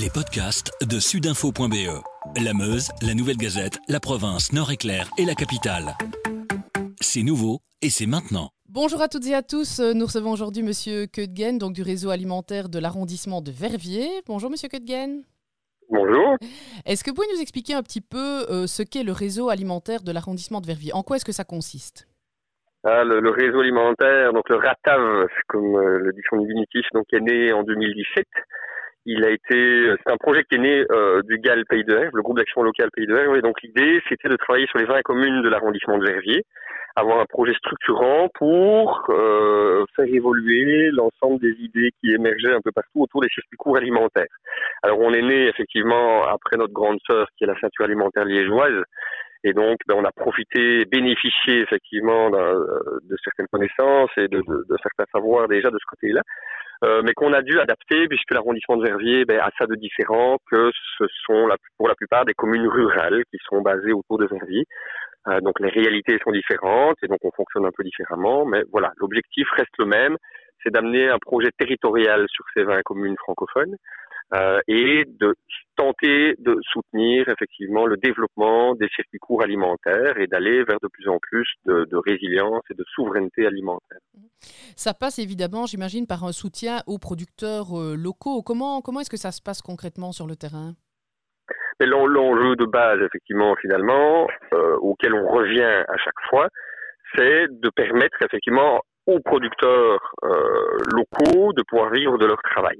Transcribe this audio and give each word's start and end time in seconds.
Les 0.00 0.08
podcasts 0.08 0.72
de 0.80 0.98
sudinfo.be. 0.98 2.00
La 2.42 2.54
Meuse, 2.54 2.88
la 3.06 3.12
Nouvelle 3.12 3.36
Gazette, 3.36 3.76
la 3.86 4.00
province, 4.00 4.50
Nord-Éclair 4.50 5.10
et 5.18 5.26
la 5.26 5.34
capitale. 5.34 5.92
C'est 7.02 7.22
nouveau 7.22 7.58
et 7.82 7.90
c'est 7.90 8.06
maintenant. 8.06 8.48
Bonjour 8.70 9.02
à 9.02 9.08
toutes 9.08 9.26
et 9.26 9.34
à 9.34 9.42
tous. 9.42 9.78
Nous 9.78 10.06
recevons 10.06 10.32
aujourd'hui 10.32 10.62
Monsieur 10.62 11.06
Keudgen, 11.06 11.58
donc 11.58 11.74
du 11.74 11.82
réseau 11.82 12.08
alimentaire 12.08 12.70
de 12.70 12.78
l'arrondissement 12.78 13.42
de 13.42 13.50
Verviers. 13.50 14.22
Bonjour 14.26 14.48
Monsieur 14.48 14.70
Keudgen. 14.70 15.20
Bonjour. 15.90 16.38
Est-ce 16.86 17.04
que 17.04 17.10
vous 17.10 17.16
pouvez 17.16 17.34
nous 17.34 17.42
expliquer 17.42 17.74
un 17.74 17.82
petit 17.82 18.00
peu 18.00 18.46
euh, 18.48 18.66
ce 18.66 18.82
qu'est 18.82 19.04
le 19.04 19.12
réseau 19.12 19.50
alimentaire 19.50 20.00
de 20.00 20.12
l'arrondissement 20.12 20.62
de 20.62 20.66
Verviers? 20.66 20.94
En 20.94 21.02
quoi 21.02 21.16
est-ce 21.16 21.26
que 21.26 21.32
ça 21.32 21.44
consiste? 21.44 22.08
Ah, 22.84 23.04
le, 23.04 23.28
réseau 23.28 23.60
alimentaire, 23.60 24.32
donc 24.32 24.48
le 24.48 24.56
RATAV, 24.56 25.26
comme 25.46 25.76
euh, 25.76 25.98
le 25.98 26.12
dit 26.14 26.22
son 26.30 26.38
diminutif, 26.38 26.86
donc 26.94 27.04
est 27.12 27.20
né 27.20 27.52
en 27.52 27.62
2017. 27.64 28.24
Il 29.06 29.24
a 29.24 29.30
été, 29.30 29.94
c'est 30.04 30.12
un 30.12 30.16
projet 30.18 30.44
qui 30.44 30.56
est 30.56 30.58
né 30.58 30.84
euh, 30.90 31.22
du 31.22 31.38
GAL 31.38 31.64
Pays 31.66 31.84
de 31.84 31.94
Herve, 31.94 32.14
le 32.14 32.22
groupe 32.22 32.36
d'action 32.36 32.62
local 32.62 32.90
Pays 32.94 33.06
de 33.06 33.16
Herve. 33.16 33.36
Et 33.36 33.42
donc 33.42 33.60
l'idée, 33.62 34.00
c'était 34.08 34.28
de 34.28 34.36
travailler 34.36 34.66
sur 34.66 34.78
les 34.78 34.84
20 34.84 35.00
communes 35.02 35.42
de 35.42 35.48
l'arrondissement 35.48 35.96
de 35.96 36.04
Verviers, 36.04 36.44
avoir 36.96 37.20
un 37.20 37.24
projet 37.24 37.54
structurant 37.54 38.28
pour 38.34 39.06
euh, 39.08 39.84
faire 39.96 40.06
évoluer 40.06 40.90
l'ensemble 40.90 41.40
des 41.40 41.54
idées 41.60 41.90
qui 42.00 42.12
émergeaient 42.12 42.52
un 42.52 42.60
peu 42.60 42.72
partout 42.72 43.02
autour 43.02 43.22
des 43.22 43.28
circuits 43.28 43.56
courts 43.56 43.78
alimentaires. 43.78 44.26
Alors 44.82 44.98
on 45.00 45.12
est 45.12 45.22
né 45.22 45.48
effectivement 45.48 46.24
après 46.24 46.58
notre 46.58 46.74
grande 46.74 46.98
sœur 47.06 47.26
qui 47.36 47.44
est 47.44 47.46
la 47.46 47.58
ceinture 47.58 47.86
alimentaire 47.86 48.24
liégeoise 48.24 48.82
et 49.42 49.52
donc, 49.52 49.78
ben, 49.86 49.94
on 49.96 50.04
a 50.04 50.12
profité, 50.12 50.84
bénéficié 50.84 51.60
effectivement 51.60 52.30
de 52.30 53.16
certaines 53.24 53.48
connaissances 53.48 54.10
et 54.16 54.28
de, 54.28 54.38
de, 54.38 54.66
de 54.68 54.76
certains 54.82 55.10
savoirs 55.12 55.48
déjà 55.48 55.70
de 55.70 55.78
ce 55.78 55.86
côté-là, 55.88 56.22
euh, 56.84 57.02
mais 57.04 57.12
qu'on 57.14 57.32
a 57.32 57.42
dû 57.42 57.58
adapter 57.58 58.06
puisque 58.08 58.32
l'arrondissement 58.32 58.76
de 58.76 58.86
Verviers 58.86 59.24
ben, 59.24 59.38
a 59.40 59.50
ça 59.58 59.66
de 59.66 59.74
différent 59.76 60.38
que 60.50 60.70
ce 60.98 61.04
sont 61.26 61.48
pour 61.78 61.88
la 61.88 61.94
plupart 61.94 62.24
des 62.24 62.34
communes 62.34 62.66
rurales 62.68 63.22
qui 63.30 63.38
sont 63.48 63.62
basées 63.62 63.92
autour 63.92 64.18
de 64.18 64.26
Verviers. 64.26 64.64
Euh, 65.28 65.40
donc 65.40 65.60
les 65.60 65.68
réalités 65.68 66.18
sont 66.24 66.32
différentes 66.32 66.96
et 67.02 67.06
donc 67.06 67.18
on 67.22 67.30
fonctionne 67.32 67.66
un 67.66 67.72
peu 67.76 67.84
différemment, 67.84 68.46
mais 68.46 68.62
voilà, 68.72 68.92
l'objectif 68.96 69.46
reste 69.56 69.76
le 69.78 69.84
même, 69.84 70.16
c'est 70.62 70.70
d'amener 70.72 71.08
un 71.08 71.18
projet 71.18 71.50
territorial 71.58 72.26
sur 72.28 72.44
ces 72.54 72.62
20 72.62 72.80
communes 72.82 73.16
francophones 73.18 73.74
euh, 73.74 73.76
et 74.68 75.04
de 75.06 75.34
tenter 75.76 76.34
de 76.38 76.56
soutenir 76.72 77.28
effectivement 77.28 77.86
le 77.86 77.96
développement 77.96 78.74
des 78.74 78.88
circuits 78.94 79.18
courts 79.18 79.42
alimentaires 79.42 80.18
et 80.18 80.26
d'aller 80.26 80.62
vers 80.64 80.78
de 80.82 80.88
plus 80.88 81.08
en 81.08 81.18
plus 81.18 81.48
de, 81.64 81.86
de, 81.90 81.96
résilience 81.96 82.62
et 82.70 82.74
de 82.74 82.84
souveraineté 82.94 83.46
alimentaire. 83.46 83.98
Ça 84.76 84.92
passe 84.94 85.18
évidemment, 85.18 85.66
j'imagine, 85.66 86.06
par 86.06 86.24
un 86.24 86.32
soutien 86.32 86.80
aux 86.86 86.98
producteurs 86.98 87.78
euh, 87.78 87.96
locaux. 87.96 88.42
Comment, 88.42 88.82
comment 88.82 89.00
est-ce 89.00 89.10
que 89.10 89.16
ça 89.16 89.32
se 89.32 89.40
passe 89.40 89.62
concrètement 89.62 90.12
sur 90.12 90.26
le 90.26 90.36
terrain? 90.36 90.74
L'enjeu 91.80 92.56
de 92.56 92.66
base, 92.66 93.00
effectivement, 93.00 93.56
finalement, 93.56 94.26
euh, 94.52 94.76
auquel 94.82 95.14
on 95.14 95.26
revient 95.26 95.84
à 95.88 95.96
chaque 95.96 96.20
fois, 96.28 96.48
c'est 97.16 97.46
de 97.48 97.70
permettre 97.70 98.18
effectivement 98.22 98.82
aux 99.06 99.20
producteurs 99.20 100.12
euh, 100.24 100.76
locaux 100.92 101.52
de 101.54 101.62
pouvoir 101.66 101.90
vivre 101.90 102.18
de 102.18 102.26
leur 102.26 102.40
travail. 102.42 102.78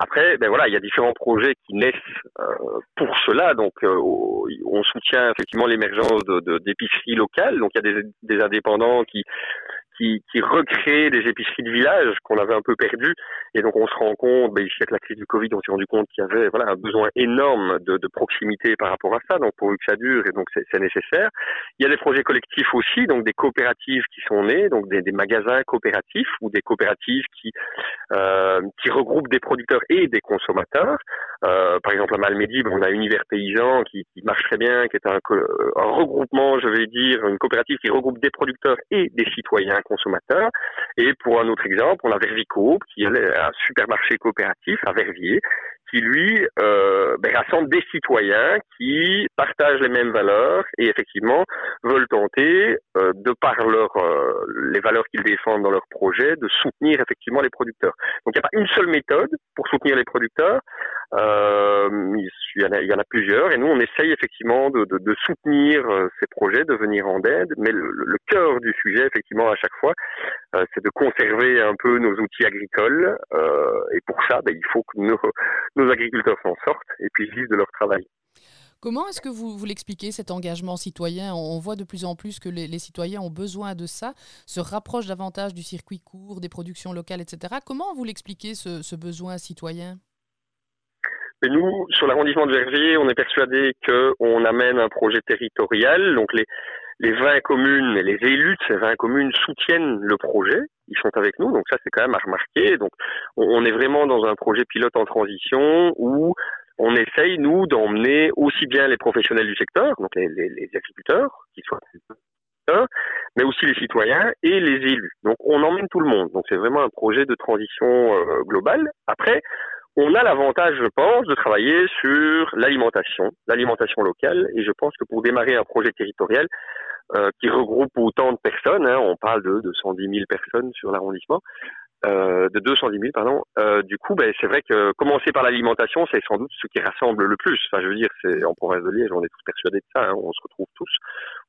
Après, 0.00 0.36
ben 0.38 0.48
voilà, 0.48 0.68
il 0.68 0.74
y 0.74 0.76
a 0.76 0.80
différents 0.80 1.12
projets 1.12 1.54
qui 1.66 1.74
naissent 1.74 1.94
euh, 2.38 2.44
pour 2.96 3.16
cela. 3.26 3.54
Donc, 3.54 3.72
euh, 3.82 3.96
on 4.66 4.82
soutient 4.84 5.30
effectivement 5.32 5.66
l'émergence 5.66 6.22
d'épiceries 6.64 7.14
de, 7.14 7.18
locales. 7.18 7.58
Donc, 7.58 7.70
il 7.74 7.84
y 7.84 7.88
a 7.88 8.02
des 8.22 8.40
indépendants 8.42 9.02
qui 9.04 9.24
qui, 9.98 10.22
qui 10.30 10.40
recrée 10.40 11.10
des 11.10 11.28
épiceries 11.28 11.64
de 11.64 11.72
village 11.72 12.14
qu'on 12.22 12.38
avait 12.38 12.54
un 12.54 12.62
peu 12.62 12.76
perdues. 12.76 13.14
Et 13.54 13.62
donc 13.62 13.76
on 13.76 13.86
se 13.86 13.94
rend 13.94 14.14
compte, 14.14 14.54
ben, 14.54 14.64
ici 14.64 14.76
avec 14.80 14.92
la 14.92 14.98
crise 14.98 15.18
du 15.18 15.26
Covid, 15.26 15.48
on 15.52 15.60
s'est 15.60 15.72
rendu 15.72 15.86
compte 15.86 16.06
qu'il 16.14 16.22
y 16.22 16.24
avait 16.24 16.48
voilà, 16.48 16.70
un 16.70 16.76
besoin 16.76 17.08
énorme 17.16 17.78
de, 17.80 17.98
de, 17.98 18.08
proximité 18.08 18.74
par 18.78 18.90
rapport 18.90 19.14
à 19.14 19.18
ça, 19.28 19.38
donc 19.38 19.52
pour 19.56 19.70
que 19.70 19.84
ça 19.86 19.96
dure, 19.96 20.24
et 20.26 20.32
donc 20.32 20.46
c'est 20.52 20.80
nécessaire. 20.80 21.30
Il 21.78 21.84
y 21.84 21.86
a 21.86 21.90
des 21.90 21.96
projets 21.96 22.22
collectifs 22.22 22.72
aussi, 22.74 23.06
donc 23.06 23.24
des 23.24 23.32
coopératives 23.32 24.02
qui 24.14 24.20
sont 24.28 24.44
nées, 24.44 24.68
donc 24.68 24.88
des, 24.88 25.02
des 25.02 25.12
magasins 25.12 25.62
coopératifs 25.66 26.28
ou 26.40 26.50
des 26.50 26.62
coopératives 26.62 27.24
qui, 27.40 27.50
euh, 28.12 28.60
qui 28.82 28.90
regroupent 28.90 29.28
des 29.28 29.40
producteurs 29.40 29.80
et 29.88 30.06
des 30.06 30.20
consommateurs. 30.20 30.96
Euh, 31.44 31.78
par 31.82 31.92
exemple 31.92 32.14
à 32.14 32.18
Malmedy, 32.18 32.62
on 32.70 32.82
a 32.82 32.90
Univers 32.90 33.22
Paysan 33.28 33.82
qui, 33.84 34.04
qui, 34.12 34.22
marche 34.22 34.42
très 34.44 34.56
bien, 34.56 34.88
qui 34.88 34.96
est 34.96 35.06
un, 35.06 35.18
un 35.76 35.90
regroupement, 35.90 36.58
je 36.58 36.68
vais 36.68 36.86
dire, 36.86 37.26
une 37.26 37.38
coopérative 37.38 37.78
qui 37.78 37.90
regroupe 37.90 38.18
des 38.20 38.30
producteurs 38.30 38.76
et 38.90 39.10
des 39.14 39.30
citoyens 39.32 39.80
consommateurs. 39.88 40.50
Et 40.96 41.12
pour 41.22 41.40
un 41.40 41.48
autre 41.48 41.66
exemple, 41.66 42.00
on 42.04 42.12
a 42.12 42.18
Vervico, 42.18 42.78
qui 42.92 43.04
est 43.04 43.06
un 43.06 43.50
supermarché 43.66 44.16
coopératif 44.18 44.78
à 44.86 44.92
Verviers, 44.92 45.40
qui 45.90 46.00
lui 46.00 46.46
euh, 46.60 47.16
ben, 47.18 47.34
rassemble 47.34 47.68
des 47.68 47.82
citoyens 47.90 48.58
qui 48.76 49.26
partagent 49.36 49.80
les 49.80 49.88
mêmes 49.88 50.10
valeurs 50.10 50.64
et 50.78 50.88
effectivement 50.88 51.44
veulent 51.82 52.06
tenter, 52.08 52.76
euh, 52.96 53.12
de 53.14 53.32
par 53.40 53.56
leur, 53.66 53.96
euh, 53.96 54.32
les 54.72 54.80
valeurs 54.80 55.04
qu'ils 55.10 55.22
défendent 55.22 55.62
dans 55.62 55.70
leur 55.70 55.86
projet, 55.90 56.36
de 56.36 56.48
soutenir 56.62 57.00
effectivement 57.00 57.40
les 57.40 57.50
producteurs. 57.50 57.94
Donc 58.26 58.34
il 58.34 58.38
n'y 58.38 58.44
a 58.44 58.48
pas 58.48 58.60
une 58.60 58.66
seule 58.68 58.88
méthode 58.88 59.30
pour 59.54 59.66
soutenir 59.68 59.96
les 59.96 60.04
producteurs. 60.04 60.60
Euh, 61.14 61.88
il, 62.56 62.62
y 62.62 62.92
en 62.94 62.98
a, 62.98 63.04
plusieurs 63.04 63.52
et 63.52 63.56
nous 63.56 63.66
on 63.66 63.80
essaye 63.80 64.12
effectivement 64.12 64.68
de, 64.68 64.84
soutenir 65.24 65.88
euh, 65.88 66.08
ces 66.20 66.26
projets, 66.26 66.64
de 66.64 66.74
venir 66.74 67.06
en 67.06 67.20
aide. 67.22 67.52
Mais 67.56 67.70
le, 67.72 68.16
cœur 68.26 68.60
du 68.60 68.74
sujet 68.82 69.06
effectivement 69.06 69.50
à 69.50 69.56
chaque 69.56 69.74
fois, 69.80 69.94
euh, 70.54 70.64
c'est 70.74 70.84
de 70.84 70.90
conserver 70.90 71.62
un 71.62 71.74
peu 71.78 71.98
nos 71.98 72.12
outils 72.12 72.44
agricoles 72.44 73.16
et 73.94 74.00
pour 74.06 74.16
ça, 74.28 74.40
ben, 74.44 74.54
il 74.54 74.66
faut 74.72 74.82
que 74.82 75.00
nos 75.00 75.18
nos 75.76 75.90
agriculteurs 75.90 76.36
s'en 76.42 76.54
sortent 76.66 76.90
et 77.00 77.08
puis 77.14 77.30
vivent 77.30 77.48
de 77.48 77.56
leur 77.56 77.70
travail. 77.72 78.06
Comment 78.80 79.08
est-ce 79.08 79.20
que 79.20 79.28
vous, 79.28 79.58
vous 79.58 79.64
l'expliquez, 79.64 80.12
cet 80.12 80.30
engagement 80.30 80.76
citoyen? 80.76 81.34
On 81.34 81.58
voit 81.58 81.74
de 81.74 81.82
plus 81.82 82.04
en 82.04 82.14
plus 82.14 82.38
que 82.38 82.48
les, 82.48 82.78
citoyens 82.78 83.20
ont 83.20 83.30
besoin 83.30 83.74
de 83.74 83.86
ça, 83.86 84.14
se 84.46 84.60
rapprochent 84.60 85.08
davantage 85.08 85.52
du 85.52 85.64
circuit 85.64 85.98
court, 85.98 86.40
des 86.40 86.48
productions 86.48 86.92
locales, 86.92 87.20
etc. 87.20 87.56
Comment 87.66 87.92
vous 87.94 88.04
l'expliquez, 88.04 88.54
ce, 88.54 88.94
besoin 88.94 89.36
citoyen? 89.36 89.98
Et 91.42 91.48
nous, 91.48 91.86
sur 91.90 92.06
l'arrondissement 92.06 92.46
de 92.46 92.56
Verviers, 92.56 92.96
on 92.96 93.08
est 93.08 93.14
persuadé 93.14 93.72
qu'on 93.86 94.44
amène 94.44 94.78
un 94.78 94.88
projet 94.88 95.20
territorial. 95.26 96.14
Donc 96.14 96.32
les, 96.32 96.44
les 97.00 97.12
20 97.12 97.40
communes 97.40 97.94
les 97.94 98.18
élus 98.22 98.56
de 98.56 98.64
ces 98.66 98.76
20 98.76 98.96
communes 98.96 99.30
soutiennent 99.44 99.98
le 100.00 100.16
projet. 100.16 100.60
Ils 100.88 100.98
sont 100.98 101.10
avec 101.14 101.38
nous, 101.38 101.52
donc 101.52 101.64
ça 101.70 101.76
c'est 101.84 101.90
quand 101.90 102.02
même 102.02 102.14
à 102.14 102.24
remarquer. 102.24 102.76
Donc 102.76 102.90
on 103.36 103.64
est 103.64 103.70
vraiment 103.70 104.06
dans 104.06 104.24
un 104.24 104.34
projet 104.34 104.64
pilote 104.68 104.96
en 104.96 105.04
transition 105.04 105.92
où 105.96 106.34
on 106.78 106.94
essaye, 106.94 107.38
nous, 107.38 107.66
d'emmener 107.66 108.30
aussi 108.36 108.66
bien 108.66 108.86
les 108.86 108.96
professionnels 108.96 109.46
du 109.46 109.56
secteur, 109.56 109.94
donc 109.98 110.10
les, 110.14 110.28
les, 110.28 110.70
agriculteurs, 110.74 111.30
qui 111.54 111.60
soient 111.62 111.80
mais 113.36 113.44
aussi 113.44 113.64
les 113.64 113.74
citoyens 113.74 114.30
et 114.42 114.60
les 114.60 114.76
élus. 114.92 115.12
Donc 115.22 115.36
on 115.40 115.62
emmène 115.62 115.88
tout 115.90 116.00
le 116.00 116.08
monde. 116.08 116.30
Donc 116.32 116.44
c'est 116.48 116.56
vraiment 116.56 116.82
un 116.82 116.90
projet 116.90 117.24
de 117.24 117.34
transition 117.34 118.14
euh, 118.14 118.42
globale. 118.44 118.90
Après, 119.06 119.40
on 120.00 120.14
a 120.14 120.22
l'avantage, 120.22 120.76
je 120.76 120.86
pense, 120.94 121.26
de 121.26 121.34
travailler 121.34 121.86
sur 122.00 122.56
l'alimentation, 122.56 123.32
l'alimentation 123.48 124.02
locale. 124.02 124.48
Et 124.54 124.62
je 124.62 124.70
pense 124.78 124.94
que 124.96 125.04
pour 125.04 125.22
démarrer 125.22 125.56
un 125.56 125.64
projet 125.64 125.90
territorial 125.90 126.46
euh, 127.16 127.30
qui 127.40 127.50
regroupe 127.50 127.90
autant 127.96 128.30
de 128.30 128.38
personnes, 128.40 128.86
hein, 128.86 128.98
on 128.98 129.16
parle 129.16 129.42
de, 129.42 129.60
de 129.60 129.72
110 129.72 130.08
000 130.08 130.24
personnes 130.28 130.70
sur 130.74 130.92
l'arrondissement, 130.92 131.40
euh, 132.06 132.48
de 132.54 132.60
210 132.60 133.00
000, 133.00 133.10
pardon. 133.12 133.42
Euh, 133.58 133.82
du 133.82 133.98
coup, 133.98 134.14
ben, 134.14 134.32
c'est 134.40 134.46
vrai 134.46 134.62
que 134.62 134.92
commencer 134.92 135.32
par 135.32 135.42
l'alimentation, 135.42 136.06
c'est 136.12 136.22
sans 136.28 136.36
doute 136.36 136.52
ce 136.62 136.68
qui 136.68 136.78
rassemble 136.78 137.24
le 137.24 137.36
plus. 137.36 137.58
Enfin, 137.72 137.82
je 137.82 137.88
veux 137.88 137.96
dire, 137.96 138.10
c'est 138.22 138.44
en 138.44 138.54
province 138.54 138.84
de 138.84 138.90
Liège, 138.90 139.10
on 139.10 139.24
est 139.24 139.28
tous 139.28 139.42
persuadés 139.44 139.78
de 139.78 139.86
ça. 139.92 140.10
Hein. 140.10 140.14
on 140.14 140.30
se 140.30 140.40
retrouve 140.44 140.66
tous 140.76 140.96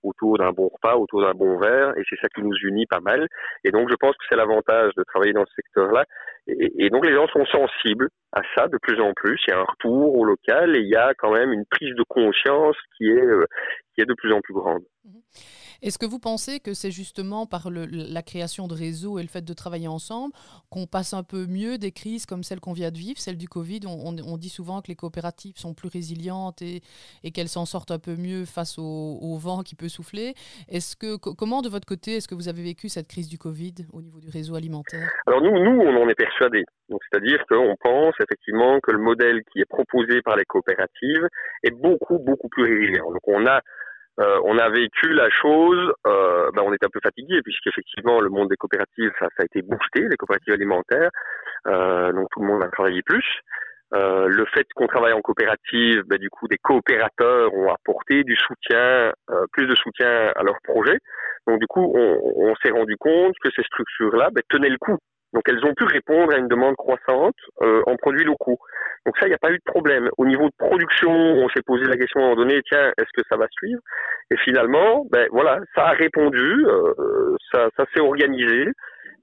autour 0.01 0.39
d'un 0.39 0.49
bon 0.49 0.69
repas, 0.73 0.95
autour 0.95 1.21
d'un 1.21 1.33
bon 1.33 1.59
verre, 1.59 1.95
et 1.97 2.03
c'est 2.09 2.19
ça 2.19 2.27
qui 2.29 2.41
nous 2.41 2.55
unit 2.63 2.87
pas 2.87 2.99
mal. 2.99 3.27
Et 3.63 3.69
donc, 3.69 3.89
je 3.91 3.95
pense 3.95 4.15
que 4.17 4.25
c'est 4.27 4.35
l'avantage 4.35 4.91
de 4.97 5.03
travailler 5.03 5.33
dans 5.33 5.45
ce 5.45 5.53
secteur-là. 5.53 6.05
Et, 6.77 6.89
donc, 6.89 7.05
les 7.05 7.13
gens 7.13 7.27
sont 7.27 7.45
sensibles 7.45 8.09
à 8.33 8.41
ça 8.55 8.67
de 8.67 8.77
plus 8.81 8.99
en 9.01 9.13
plus. 9.13 9.39
Il 9.47 9.51
y 9.51 9.53
a 9.53 9.59
un 9.59 9.65
retour 9.65 10.17
au 10.17 10.25
local 10.25 10.75
et 10.75 10.79
il 10.79 10.89
y 10.89 10.95
a 10.95 11.13
quand 11.17 11.31
même 11.31 11.51
une 11.51 11.65
prise 11.65 11.95
de 11.95 12.03
conscience 12.07 12.75
qui 12.97 13.07
est 13.07 13.25
euh, 13.25 13.45
qui 13.99 14.03
est 14.03 14.05
de 14.05 14.13
plus 14.13 14.33
en 14.33 14.39
plus 14.39 14.53
grande. 14.53 14.83
Mmh. 15.03 15.19
Est-ce 15.81 15.97
que 15.97 16.05
vous 16.05 16.19
pensez 16.19 16.59
que 16.59 16.73
c'est 16.73 16.91
justement 16.91 17.45
par 17.45 17.69
le, 17.69 17.85
la 17.85 18.21
création 18.21 18.67
de 18.67 18.73
réseaux 18.73 19.17
et 19.17 19.21
le 19.21 19.29
fait 19.29 19.45
de 19.45 19.53
travailler 19.53 19.87
ensemble 19.87 20.33
qu'on 20.69 20.87
passe 20.87 21.13
un 21.13 21.23
peu 21.23 21.45
mieux 21.47 21.77
des 21.77 21.91
crises 21.91 22.25
comme 22.25 22.43
celle 22.43 22.59
qu'on 22.59 22.73
vient 22.73 22.91
de 22.91 22.97
vivre, 22.97 23.17
celle 23.17 23.37
du 23.37 23.47
Covid? 23.47 23.81
On, 23.87 24.17
on, 24.17 24.37
dit 24.37 24.49
souvent 24.49 24.81
que 24.81 24.89
les 24.89 24.95
coopératives 24.95 25.57
sont 25.57 25.73
plus 25.73 25.87
résilientes 25.87 26.61
et, 26.61 26.81
et 27.23 27.31
qu'elles 27.31 27.47
s'en 27.47 27.65
sortent 27.65 27.91
un 27.91 27.99
peu 27.99 28.17
mieux 28.17 28.43
face 28.43 28.77
au, 28.77 29.19
au 29.21 29.37
vent 29.37 29.63
qui 29.63 29.75
peut 29.75 29.87
souffler. 29.87 30.33
Est-ce 30.67 30.97
que 30.97 31.15
comment 31.15 31.61
de 31.61 31.69
votre 31.69 31.87
côté 31.87 32.17
est-ce 32.17 32.27
que 32.27 32.35
vous 32.35 32.49
avez 32.49 32.63
vécu 32.63 32.89
cette 32.89 33.07
crise 33.07 33.29
du 33.29 33.37
Covid 33.37 33.75
au 33.93 34.01
niveau 34.01 34.19
du 34.19 34.29
réseau 34.29 34.55
alimentaire? 34.55 35.09
Alors 35.27 35.41
nous, 35.41 35.51
nous, 35.51 35.79
on 35.79 35.95
en 35.95 36.09
est 36.09 36.15
persuadés. 36.15 36.65
C'est-à-dire 36.89 37.45
qu'on 37.47 37.75
pense 37.79 38.15
effectivement 38.21 38.81
que 38.81 38.91
le 38.91 38.99
modèle 38.99 39.43
qui 39.53 39.61
est 39.61 39.69
proposé 39.69 40.21
par 40.23 40.35
les 40.35 40.45
coopératives 40.45 41.25
est 41.63 41.71
beaucoup 41.71 42.19
beaucoup 42.19 42.49
plus 42.49 42.63
résilient. 42.63 43.11
Donc 43.11 43.25
on 43.27 43.45
a 43.45 43.61
euh, 44.19 44.39
on 44.43 44.57
a 44.57 44.69
vécu 44.69 45.13
la 45.13 45.29
chose, 45.29 45.93
euh, 46.05 46.49
ben 46.53 46.63
on 46.65 46.73
était 46.73 46.85
un 46.85 46.89
peu 46.91 46.99
fatigué 47.01 47.41
puisqu'effectivement 47.41 48.19
le 48.19 48.29
monde 48.29 48.49
des 48.49 48.57
coopératives 48.57 49.11
ça, 49.17 49.27
a 49.37 49.45
été 49.45 49.61
boosté, 49.61 50.07
les 50.09 50.17
coopératives 50.17 50.53
alimentaires, 50.53 51.09
euh, 51.67 52.11
donc 52.11 52.27
tout 52.31 52.41
le 52.41 52.47
monde 52.47 52.63
a 52.63 52.67
travaillé 52.69 53.01
plus. 53.01 53.25
Euh, 53.95 54.27
le 54.27 54.45
fait 54.53 54.67
qu'on 54.75 54.87
travaille 54.87 55.13
en 55.13 55.21
coopérative, 55.21 56.03
ben, 56.05 56.19
du 56.19 56.29
coup, 56.29 56.47
des 56.47 56.59
coopérateurs 56.61 57.51
ont 57.55 57.73
apporté 57.73 58.23
du 58.23 58.35
soutien, 58.35 59.11
plus 59.51 59.65
de 59.65 59.73
soutien 59.73 60.31
à 60.35 60.43
leur 60.43 60.57
projet. 60.63 60.99
Donc, 61.47 61.59
du 61.59 61.65
coup, 61.65 61.91
on, 61.95 62.21
on 62.35 62.55
s'est 62.63 62.69
rendu 62.69 62.97
compte 62.97 63.33
que 63.43 63.49
ces 63.55 63.63
structures-là 63.63 64.29
ben, 64.31 64.43
tenaient 64.47 64.69
le 64.69 64.77
coup. 64.77 64.99
Donc, 65.33 65.43
elles 65.47 65.63
ont 65.65 65.73
pu 65.73 65.83
répondre 65.83 66.33
à 66.33 66.37
une 66.37 66.47
demande 66.47 66.75
croissante 66.75 67.35
euh, 67.61 67.81
en 67.85 67.95
produits 67.95 68.25
locaux. 68.25 68.59
Donc 69.05 69.17
ça, 69.17 69.27
il 69.27 69.29
n'y 69.29 69.35
a 69.35 69.39
pas 69.39 69.51
eu 69.51 69.57
de 69.57 69.63
problème. 69.63 70.09
Au 70.17 70.25
niveau 70.25 70.45
de 70.45 70.55
production, 70.57 71.11
on 71.11 71.47
s'est 71.49 71.61
posé 71.61 71.85
la 71.85 71.97
question 71.97 72.19
à 72.19 72.23
un 72.23 72.29
moment 72.29 72.41
donné, 72.41 72.61
tiens, 72.67 72.91
est-ce 72.97 73.09
que 73.13 73.21
ça 73.29 73.37
va 73.37 73.47
suivre? 73.49 73.81
Et 74.31 74.37
finalement, 74.37 75.05
ben 75.09 75.27
voilà, 75.31 75.59
ça 75.75 75.87
a 75.87 75.91
répondu, 75.91 76.65
euh, 76.67 77.35
ça, 77.51 77.69
ça 77.77 77.85
s'est 77.93 78.01
organisé. 78.01 78.67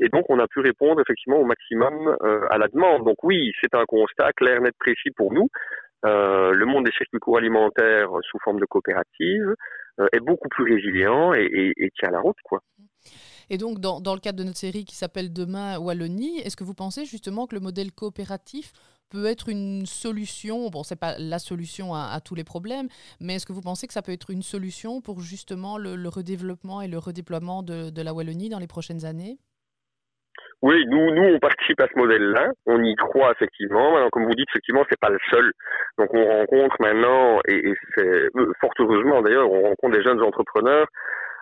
Et 0.00 0.08
donc, 0.08 0.24
on 0.28 0.38
a 0.38 0.46
pu 0.46 0.60
répondre 0.60 1.00
effectivement 1.00 1.38
au 1.38 1.44
maximum 1.44 2.16
euh, 2.22 2.46
à 2.50 2.58
la 2.58 2.68
demande. 2.68 3.04
Donc 3.04 3.22
oui, 3.22 3.52
c'est 3.60 3.74
un 3.74 3.84
constat 3.84 4.32
clair, 4.32 4.60
net, 4.60 4.74
précis 4.78 5.10
pour 5.16 5.32
nous. 5.32 5.48
Euh, 6.04 6.52
le 6.52 6.66
monde 6.66 6.84
des 6.84 6.92
circuits 6.92 7.18
courts 7.18 7.38
alimentaires 7.38 8.10
sous 8.22 8.38
forme 8.44 8.60
de 8.60 8.66
coopérative 8.66 9.54
euh, 9.98 10.06
est 10.12 10.20
beaucoup 10.20 10.48
plus 10.48 10.74
résilient 10.74 11.32
et, 11.32 11.44
et, 11.44 11.72
et, 11.84 11.90
tient 11.98 12.10
la 12.10 12.20
route, 12.20 12.36
quoi. 12.44 12.60
Et 13.50 13.58
donc, 13.58 13.78
dans, 13.80 14.00
dans, 14.00 14.14
le 14.14 14.20
cadre 14.20 14.38
de 14.38 14.44
notre 14.44 14.58
série 14.58 14.84
qui 14.84 14.96
s'appelle 14.96 15.32
Demain 15.32 15.78
Wallonie, 15.78 16.40
est-ce 16.40 16.56
que 16.56 16.64
vous 16.64 16.74
pensez 16.74 17.04
justement 17.04 17.46
que 17.46 17.54
le 17.54 17.60
modèle 17.60 17.92
coopératif 17.92 18.72
peut 19.10 19.26
être 19.26 19.48
une 19.48 19.86
solution 19.86 20.68
Bon, 20.68 20.82
c'est 20.82 20.98
pas 20.98 21.14
la 21.18 21.38
solution 21.38 21.94
à, 21.94 22.18
tous 22.24 22.34
les 22.34 22.44
problèmes, 22.44 22.88
mais 23.20 23.36
est-ce 23.36 23.46
que 23.46 23.52
vous 23.52 23.62
pensez 23.62 23.86
que 23.86 23.92
ça 23.92 24.02
peut 24.02 24.12
être 24.12 24.30
une 24.30 24.42
solution 24.42 25.00
pour 25.00 25.20
justement 25.20 25.78
le, 25.78 26.08
redéveloppement 26.08 26.82
et 26.82 26.88
le 26.88 26.98
redéploiement 26.98 27.62
de, 27.62 27.90
de 27.90 28.02
la 28.02 28.12
Wallonie 28.12 28.48
dans 28.48 28.58
les 28.58 28.66
prochaines 28.66 29.04
années? 29.04 29.38
Oui, 30.62 30.84
nous, 30.88 31.14
nous, 31.14 31.34
on 31.34 31.38
participe 31.38 31.80
à 31.80 31.86
ce 31.86 31.98
modèle-là. 31.98 32.50
On 32.64 32.82
y 32.82 32.94
croit 32.96 33.30
effectivement. 33.32 33.92
Maintenant, 33.92 34.08
comme 34.10 34.24
vous 34.24 34.34
dites, 34.34 34.48
effectivement, 34.48 34.84
c'est 34.88 34.98
pas 34.98 35.10
le 35.10 35.18
seul. 35.30 35.52
Donc, 35.98 36.08
on 36.14 36.24
rencontre 36.24 36.76
maintenant, 36.80 37.40
et, 37.46 37.68
et 37.68 37.74
c'est 37.94 38.28
fort 38.60 38.72
heureusement 38.78 39.22
d'ailleurs, 39.22 39.50
on 39.50 39.62
rencontre 39.62 39.96
des 39.96 40.02
jeunes 40.02 40.22
entrepreneurs 40.22 40.88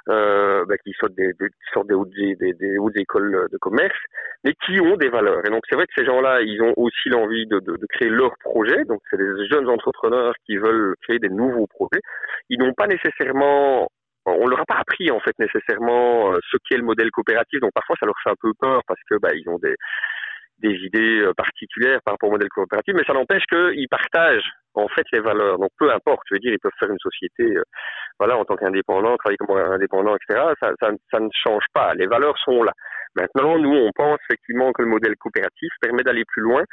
euh, 0.08 0.64
bah, 0.66 0.76
qui 0.78 0.92
sortent 0.92 1.14
des, 1.14 1.32
des, 1.34 1.48
qui 1.48 1.70
sortent 1.72 1.88
des 1.88 1.94
hautes, 1.94 2.10
des, 2.10 2.34
des 2.36 2.76
écoles 2.96 3.48
de 3.50 3.58
commerce, 3.58 3.98
mais 4.44 4.54
qui 4.64 4.80
ont 4.80 4.96
des 4.96 5.08
valeurs. 5.08 5.40
Et 5.46 5.50
donc, 5.50 5.62
c'est 5.68 5.76
vrai 5.76 5.86
que 5.86 5.94
ces 5.96 6.04
gens-là, 6.04 6.42
ils 6.42 6.60
ont 6.62 6.74
aussi 6.76 7.08
l'envie 7.08 7.46
de, 7.46 7.58
de, 7.60 7.76
de, 7.76 7.86
créer 7.86 8.08
leur 8.08 8.32
projet. 8.38 8.84
Donc, 8.84 9.00
c'est 9.10 9.16
des 9.16 9.46
jeunes 9.48 9.68
entrepreneurs 9.68 10.34
qui 10.46 10.56
veulent 10.56 10.94
créer 11.02 11.18
des 11.18 11.30
nouveaux 11.30 11.66
projets. 11.66 12.02
Ils 12.48 12.58
n'ont 12.58 12.74
pas 12.74 12.86
nécessairement 12.86 13.88
on 14.26 14.46
leur 14.46 14.60
a 14.60 14.64
pas 14.64 14.76
appris 14.76 15.10
en 15.10 15.20
fait 15.20 15.38
nécessairement 15.38 16.32
euh, 16.32 16.38
ce 16.50 16.56
qu'est 16.64 16.78
le 16.78 16.82
modèle 16.82 17.10
coopératif, 17.10 17.60
donc 17.60 17.72
parfois 17.74 17.94
ça 18.00 18.06
leur 18.06 18.14
fait 18.24 18.30
un 18.30 18.36
peu 18.40 18.52
peur 18.58 18.80
parce 18.86 19.00
que 19.08 19.16
bah, 19.18 19.34
ils 19.34 19.46
ont 19.50 19.58
des, 19.58 19.74
des 20.58 20.72
idées 20.72 21.20
euh, 21.20 21.32
particulières 21.34 22.00
par 22.04 22.14
rapport 22.14 22.28
au 22.28 22.32
modèle 22.32 22.48
coopératif, 22.48 22.94
mais 22.94 23.04
ça 23.06 23.12
n'empêche 23.12 23.44
qu'ils 23.46 23.88
partagent 23.88 24.50
en 24.74 24.88
fait 24.88 25.04
les 25.12 25.20
valeurs. 25.20 25.58
Donc 25.58 25.70
peu 25.78 25.90
importe, 25.92 26.22
je 26.28 26.34
veux 26.34 26.40
dire, 26.40 26.52
ils 26.52 26.58
peuvent 26.58 26.72
faire 26.78 26.90
une 26.90 26.98
société, 26.98 27.44
euh, 27.56 27.62
voilà, 28.18 28.36
en 28.36 28.44
tant 28.44 28.56
qu'indépendant, 28.56 29.16
travailler 29.16 29.38
comme 29.38 29.56
indépendant, 29.56 30.16
etc. 30.16 30.46
Ça, 30.60 30.70
ça, 30.80 30.90
ça, 31.10 31.20
ne 31.20 31.28
change 31.32 31.64
pas. 31.72 31.94
Les 31.94 32.06
valeurs 32.06 32.38
sont 32.38 32.62
là. 32.62 32.72
Maintenant, 33.16 33.58
nous, 33.58 33.74
on 33.74 33.90
pense 33.94 34.18
effectivement 34.28 34.72
que 34.72 34.82
le 34.82 34.88
modèle 34.88 35.14
coopératif 35.16 35.70
permet 35.80 36.02
d'aller 36.02 36.24
plus 36.26 36.42
loin 36.42 36.64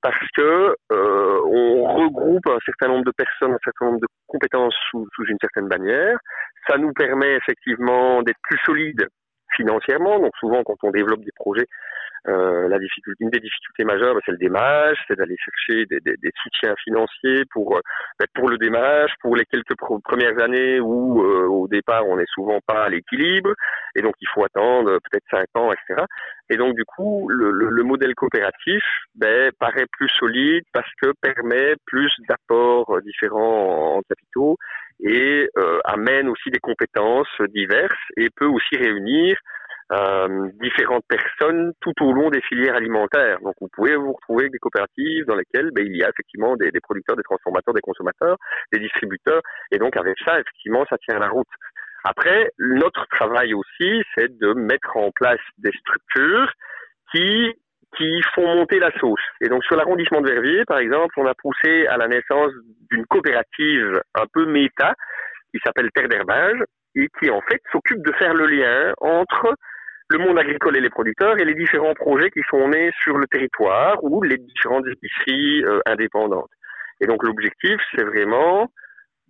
parce 0.00 0.28
que 0.36 0.76
euh, 0.92 1.40
on 1.44 1.82
regroupe 1.94 2.46
un 2.46 2.58
certain 2.64 2.88
nombre 2.88 3.04
de 3.04 3.12
personnes, 3.16 3.52
un 3.52 3.64
certain 3.64 3.86
nombre 3.86 4.00
de 4.00 4.06
compétences 4.28 4.76
sous, 4.90 5.08
sous 5.14 5.24
une 5.26 5.38
certaine 5.40 5.66
bannière. 5.66 6.18
Ça 6.68 6.78
nous 6.78 6.92
permet 6.92 7.34
effectivement 7.34 8.22
d'être 8.22 8.38
plus 8.42 8.58
solide 8.64 9.08
financièrement. 9.56 10.20
Donc 10.20 10.32
souvent, 10.38 10.62
quand 10.62 10.76
on 10.84 10.90
développe 10.90 11.24
des 11.24 11.32
projets, 11.34 11.66
euh, 12.26 12.68
la 12.68 12.78
difficulté, 12.78 13.22
une 13.22 13.30
des 13.30 13.40
difficultés 13.40 13.84
majeures, 13.84 14.14
bah, 14.14 14.20
c'est 14.24 14.32
le 14.32 14.38
démarrage, 14.38 14.96
c'est 15.06 15.16
d'aller 15.16 15.36
chercher 15.36 15.86
des, 15.86 16.00
des, 16.00 16.16
des, 16.16 16.32
soutiens 16.42 16.74
financiers 16.82 17.44
pour 17.52 17.76
euh, 17.76 17.80
bah, 18.18 18.26
pour 18.34 18.48
le 18.48 18.58
démarrage, 18.58 19.10
pour 19.20 19.36
les 19.36 19.44
quelques 19.44 19.76
premières 19.76 20.38
années 20.40 20.80
où 20.80 21.22
euh, 21.22 21.46
au 21.46 21.68
départ 21.68 22.06
on 22.06 22.16
n'est 22.16 22.26
souvent 22.34 22.60
pas 22.66 22.84
à 22.84 22.88
l'équilibre, 22.88 23.52
et 23.94 24.02
donc 24.02 24.14
il 24.20 24.28
faut 24.34 24.44
attendre 24.44 24.98
peut-être 24.98 25.24
cinq 25.30 25.46
ans, 25.54 25.72
etc. 25.72 26.04
Et 26.50 26.56
donc 26.56 26.74
du 26.74 26.84
coup, 26.84 27.28
le, 27.28 27.50
le, 27.50 27.68
le 27.68 27.82
modèle 27.82 28.14
coopératif 28.14 28.82
ben, 29.14 29.52
paraît 29.58 29.86
plus 29.92 30.08
solide 30.08 30.64
parce 30.72 30.90
que 31.00 31.12
permet 31.20 31.74
plus 31.86 32.12
d'apports 32.28 33.00
différents 33.02 33.94
en, 33.94 33.98
en 33.98 34.02
capitaux 34.08 34.56
et 35.00 35.48
euh, 35.56 35.78
amène 35.84 36.28
aussi 36.28 36.50
des 36.50 36.58
compétences 36.58 37.28
diverses 37.50 37.92
et 38.16 38.28
peut 38.34 38.46
aussi 38.46 38.76
réunir 38.76 39.38
euh, 39.92 40.48
différentes 40.60 41.04
personnes 41.08 41.72
tout 41.80 41.94
au 42.02 42.12
long 42.12 42.30
des 42.30 42.42
filières 42.42 42.76
alimentaires. 42.76 43.38
Donc 43.40 43.54
vous 43.60 43.68
pouvez 43.72 43.96
vous 43.96 44.12
retrouver 44.12 44.44
avec 44.44 44.52
des 44.52 44.58
coopératives 44.58 45.24
dans 45.26 45.36
lesquelles 45.36 45.70
ben, 45.72 45.86
il 45.86 45.96
y 45.96 46.04
a 46.04 46.10
effectivement 46.10 46.56
des, 46.56 46.70
des, 46.70 46.80
producteurs, 46.80 47.16
des 47.16 47.22
transformateurs, 47.22 47.74
des 47.74 47.80
consommateurs, 47.80 48.36
des 48.72 48.80
distributeurs, 48.80 49.40
et 49.72 49.78
donc 49.78 49.96
avec 49.96 50.16
ça, 50.24 50.40
effectivement, 50.40 50.84
ça 50.90 50.98
tient 50.98 51.18
la 51.18 51.28
route. 51.28 51.48
Après, 52.04 52.50
notre 52.58 53.06
travail 53.08 53.54
aussi, 53.54 54.02
c'est 54.14 54.38
de 54.38 54.52
mettre 54.52 54.96
en 54.96 55.10
place 55.10 55.40
des 55.58 55.72
structures 55.72 56.52
qui 57.12 57.54
qui 57.96 58.20
font 58.34 58.46
monter 58.54 58.78
la 58.78 58.90
sauce. 58.98 59.20
Et 59.40 59.48
donc 59.48 59.64
sur 59.64 59.76
l'arrondissement 59.76 60.20
de 60.20 60.30
Verviers, 60.30 60.64
par 60.66 60.78
exemple, 60.78 61.14
on 61.16 61.26
a 61.26 61.34
poussé 61.34 61.86
à 61.86 61.96
la 61.96 62.06
naissance 62.06 62.52
d'une 62.90 63.06
coopérative 63.06 64.00
un 64.14 64.26
peu 64.32 64.44
méta 64.44 64.94
qui 65.52 65.60
s'appelle 65.64 65.90
Terre 65.94 66.08
d'herbage 66.08 66.58
et 66.94 67.08
qui 67.18 67.30
en 67.30 67.40
fait 67.40 67.62
s'occupe 67.72 68.02
de 68.02 68.12
faire 68.12 68.34
le 68.34 68.46
lien 68.46 68.92
entre 69.00 69.54
le 70.10 70.18
monde 70.18 70.38
agricole 70.38 70.76
et 70.76 70.80
les 70.80 70.90
producteurs 70.90 71.38
et 71.38 71.44
les 71.44 71.54
différents 71.54 71.94
projets 71.94 72.30
qui 72.30 72.40
sont 72.48 72.68
nés 72.68 72.90
sur 73.02 73.18
le 73.18 73.26
territoire 73.26 74.02
ou 74.02 74.22
les 74.22 74.38
différentes 74.38 74.86
épiceries 74.86 75.64
euh, 75.64 75.80
indépendantes. 75.86 76.50
Et 77.00 77.06
donc 77.06 77.22
l'objectif, 77.22 77.76
c'est 77.94 78.04
vraiment 78.04 78.68